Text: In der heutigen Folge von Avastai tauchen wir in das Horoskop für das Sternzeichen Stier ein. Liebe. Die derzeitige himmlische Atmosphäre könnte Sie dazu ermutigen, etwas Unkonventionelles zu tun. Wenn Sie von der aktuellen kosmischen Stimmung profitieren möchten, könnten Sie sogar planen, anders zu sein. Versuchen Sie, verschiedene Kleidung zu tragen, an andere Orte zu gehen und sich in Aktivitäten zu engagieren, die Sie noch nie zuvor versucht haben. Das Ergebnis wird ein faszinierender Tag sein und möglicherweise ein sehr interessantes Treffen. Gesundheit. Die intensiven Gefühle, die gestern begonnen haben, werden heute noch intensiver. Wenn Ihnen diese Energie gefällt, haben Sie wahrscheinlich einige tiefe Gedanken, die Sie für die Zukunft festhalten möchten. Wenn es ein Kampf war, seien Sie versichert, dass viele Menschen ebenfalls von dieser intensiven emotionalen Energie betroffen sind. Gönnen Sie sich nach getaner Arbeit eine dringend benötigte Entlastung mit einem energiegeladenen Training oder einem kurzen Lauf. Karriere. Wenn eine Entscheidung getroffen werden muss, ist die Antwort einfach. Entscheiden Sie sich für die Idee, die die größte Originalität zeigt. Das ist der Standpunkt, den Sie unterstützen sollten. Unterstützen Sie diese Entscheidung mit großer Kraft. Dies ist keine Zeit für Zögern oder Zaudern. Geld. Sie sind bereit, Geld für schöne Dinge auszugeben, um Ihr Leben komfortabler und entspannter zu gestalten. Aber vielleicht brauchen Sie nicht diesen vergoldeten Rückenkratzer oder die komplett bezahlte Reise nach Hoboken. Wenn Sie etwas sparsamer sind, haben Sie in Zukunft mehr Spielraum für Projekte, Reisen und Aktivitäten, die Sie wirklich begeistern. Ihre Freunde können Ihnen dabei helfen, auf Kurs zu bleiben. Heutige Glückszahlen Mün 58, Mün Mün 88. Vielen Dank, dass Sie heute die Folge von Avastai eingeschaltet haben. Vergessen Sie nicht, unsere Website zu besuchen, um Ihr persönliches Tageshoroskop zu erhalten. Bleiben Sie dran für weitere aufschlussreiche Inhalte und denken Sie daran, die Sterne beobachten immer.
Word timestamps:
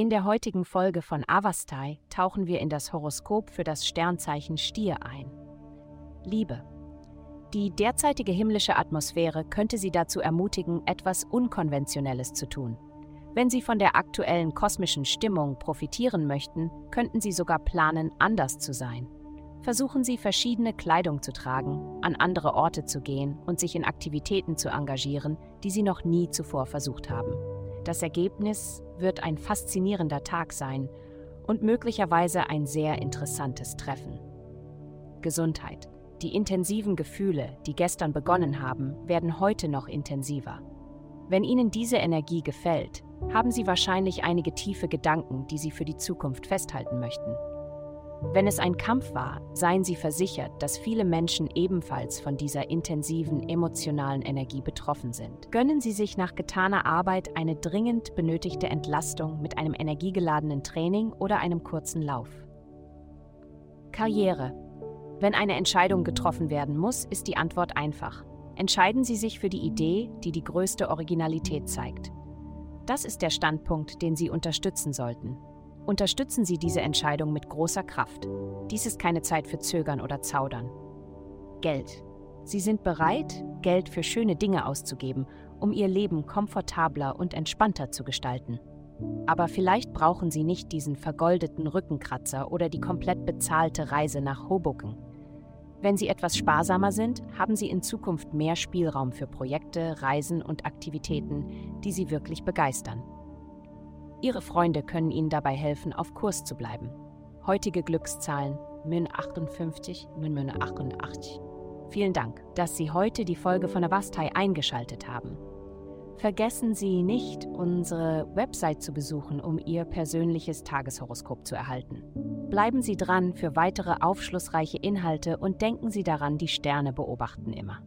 In 0.00 0.10
der 0.10 0.24
heutigen 0.24 0.64
Folge 0.64 1.02
von 1.02 1.24
Avastai 1.26 1.98
tauchen 2.08 2.46
wir 2.46 2.60
in 2.60 2.68
das 2.68 2.92
Horoskop 2.92 3.50
für 3.50 3.64
das 3.64 3.84
Sternzeichen 3.84 4.56
Stier 4.56 5.02
ein. 5.02 5.28
Liebe. 6.24 6.62
Die 7.52 7.70
derzeitige 7.70 8.30
himmlische 8.30 8.76
Atmosphäre 8.76 9.44
könnte 9.44 9.76
Sie 9.76 9.90
dazu 9.90 10.20
ermutigen, 10.20 10.86
etwas 10.86 11.24
Unkonventionelles 11.24 12.32
zu 12.32 12.48
tun. 12.48 12.78
Wenn 13.34 13.50
Sie 13.50 13.60
von 13.60 13.80
der 13.80 13.96
aktuellen 13.96 14.54
kosmischen 14.54 15.04
Stimmung 15.04 15.58
profitieren 15.58 16.26
möchten, 16.26 16.70
könnten 16.92 17.20
Sie 17.20 17.32
sogar 17.32 17.58
planen, 17.58 18.12
anders 18.18 18.58
zu 18.58 18.72
sein. 18.72 19.08
Versuchen 19.62 20.04
Sie, 20.04 20.16
verschiedene 20.16 20.74
Kleidung 20.74 21.22
zu 21.22 21.32
tragen, 21.32 21.98
an 22.02 22.14
andere 22.14 22.54
Orte 22.54 22.84
zu 22.84 23.00
gehen 23.00 23.36
und 23.46 23.58
sich 23.58 23.74
in 23.74 23.84
Aktivitäten 23.84 24.56
zu 24.56 24.68
engagieren, 24.68 25.36
die 25.64 25.70
Sie 25.70 25.82
noch 25.82 26.04
nie 26.04 26.30
zuvor 26.30 26.66
versucht 26.66 27.10
haben. 27.10 27.57
Das 27.88 28.02
Ergebnis 28.02 28.82
wird 28.98 29.22
ein 29.22 29.38
faszinierender 29.38 30.22
Tag 30.22 30.52
sein 30.52 30.90
und 31.46 31.62
möglicherweise 31.62 32.50
ein 32.50 32.66
sehr 32.66 33.00
interessantes 33.00 33.76
Treffen. 33.76 34.20
Gesundheit. 35.22 35.88
Die 36.20 36.34
intensiven 36.34 36.96
Gefühle, 36.96 37.56
die 37.66 37.72
gestern 37.72 38.12
begonnen 38.12 38.60
haben, 38.60 38.94
werden 39.08 39.40
heute 39.40 39.68
noch 39.68 39.88
intensiver. 39.88 40.60
Wenn 41.30 41.44
Ihnen 41.44 41.70
diese 41.70 41.96
Energie 41.96 42.42
gefällt, 42.42 43.04
haben 43.32 43.50
Sie 43.50 43.66
wahrscheinlich 43.66 44.22
einige 44.22 44.54
tiefe 44.54 44.86
Gedanken, 44.86 45.46
die 45.46 45.56
Sie 45.56 45.70
für 45.70 45.86
die 45.86 45.96
Zukunft 45.96 46.46
festhalten 46.46 47.00
möchten. 47.00 47.34
Wenn 48.34 48.46
es 48.46 48.58
ein 48.58 48.76
Kampf 48.76 49.14
war, 49.14 49.40
seien 49.54 49.84
Sie 49.84 49.96
versichert, 49.96 50.62
dass 50.62 50.76
viele 50.76 51.06
Menschen 51.06 51.48
ebenfalls 51.54 52.20
von 52.20 52.36
dieser 52.36 52.68
intensiven 52.68 53.48
emotionalen 53.48 54.20
Energie 54.20 54.60
betroffen 54.60 55.14
sind. 55.14 55.50
Gönnen 55.50 55.80
Sie 55.80 55.92
sich 55.92 56.18
nach 56.18 56.34
getaner 56.34 56.84
Arbeit 56.84 57.38
eine 57.38 57.56
dringend 57.56 58.14
benötigte 58.16 58.66
Entlastung 58.66 59.40
mit 59.40 59.56
einem 59.56 59.74
energiegeladenen 59.76 60.62
Training 60.62 61.10
oder 61.12 61.38
einem 61.38 61.64
kurzen 61.64 62.02
Lauf. 62.02 62.28
Karriere. 63.92 64.52
Wenn 65.20 65.34
eine 65.34 65.54
Entscheidung 65.54 66.04
getroffen 66.04 66.50
werden 66.50 66.76
muss, 66.76 67.06
ist 67.06 67.28
die 67.28 67.38
Antwort 67.38 67.78
einfach. 67.78 68.26
Entscheiden 68.56 69.04
Sie 69.04 69.16
sich 69.16 69.40
für 69.40 69.48
die 69.48 69.64
Idee, 69.64 70.10
die 70.22 70.32
die 70.32 70.44
größte 70.44 70.90
Originalität 70.90 71.66
zeigt. 71.68 72.12
Das 72.84 73.06
ist 73.06 73.22
der 73.22 73.30
Standpunkt, 73.30 74.02
den 74.02 74.16
Sie 74.16 74.28
unterstützen 74.28 74.92
sollten. 74.92 75.38
Unterstützen 75.88 76.44
Sie 76.44 76.58
diese 76.58 76.82
Entscheidung 76.82 77.32
mit 77.32 77.48
großer 77.48 77.82
Kraft. 77.82 78.28
Dies 78.70 78.84
ist 78.84 78.98
keine 78.98 79.22
Zeit 79.22 79.46
für 79.46 79.58
Zögern 79.58 80.02
oder 80.02 80.20
Zaudern. 80.20 80.68
Geld. 81.62 82.04
Sie 82.44 82.60
sind 82.60 82.82
bereit, 82.82 83.42
Geld 83.62 83.88
für 83.88 84.02
schöne 84.02 84.36
Dinge 84.36 84.66
auszugeben, 84.66 85.26
um 85.60 85.72
Ihr 85.72 85.88
Leben 85.88 86.26
komfortabler 86.26 87.18
und 87.18 87.32
entspannter 87.32 87.90
zu 87.90 88.04
gestalten. 88.04 88.60
Aber 89.24 89.48
vielleicht 89.48 89.94
brauchen 89.94 90.30
Sie 90.30 90.44
nicht 90.44 90.72
diesen 90.72 90.94
vergoldeten 90.94 91.66
Rückenkratzer 91.66 92.52
oder 92.52 92.68
die 92.68 92.80
komplett 92.80 93.24
bezahlte 93.24 93.90
Reise 93.90 94.20
nach 94.20 94.50
Hoboken. 94.50 94.94
Wenn 95.80 95.96
Sie 95.96 96.08
etwas 96.08 96.36
sparsamer 96.36 96.92
sind, 96.92 97.22
haben 97.38 97.56
Sie 97.56 97.70
in 97.70 97.80
Zukunft 97.80 98.34
mehr 98.34 98.56
Spielraum 98.56 99.10
für 99.10 99.26
Projekte, 99.26 100.02
Reisen 100.02 100.42
und 100.42 100.66
Aktivitäten, 100.66 101.80
die 101.82 101.92
Sie 101.92 102.10
wirklich 102.10 102.42
begeistern. 102.42 103.02
Ihre 104.20 104.42
Freunde 104.42 104.82
können 104.82 105.12
Ihnen 105.12 105.30
dabei 105.30 105.54
helfen, 105.54 105.92
auf 105.92 106.12
Kurs 106.14 106.42
zu 106.42 106.56
bleiben. 106.56 106.90
Heutige 107.46 107.84
Glückszahlen 107.84 108.58
Mün 108.84 109.08
58, 109.12 110.08
Mün 110.18 110.34
Mün 110.34 110.50
88. 110.50 111.40
Vielen 111.90 112.12
Dank, 112.12 112.42
dass 112.56 112.76
Sie 112.76 112.90
heute 112.90 113.24
die 113.24 113.36
Folge 113.36 113.68
von 113.68 113.84
Avastai 113.84 114.30
eingeschaltet 114.34 115.08
haben. 115.08 115.38
Vergessen 116.16 116.74
Sie 116.74 117.04
nicht, 117.04 117.46
unsere 117.46 118.28
Website 118.34 118.82
zu 118.82 118.92
besuchen, 118.92 119.40
um 119.40 119.60
Ihr 119.64 119.84
persönliches 119.84 120.64
Tageshoroskop 120.64 121.46
zu 121.46 121.54
erhalten. 121.54 122.02
Bleiben 122.50 122.82
Sie 122.82 122.96
dran 122.96 123.34
für 123.34 123.54
weitere 123.54 123.94
aufschlussreiche 124.00 124.78
Inhalte 124.78 125.36
und 125.36 125.62
denken 125.62 125.90
Sie 125.90 126.02
daran, 126.02 126.38
die 126.38 126.48
Sterne 126.48 126.92
beobachten 126.92 127.52
immer. 127.52 127.82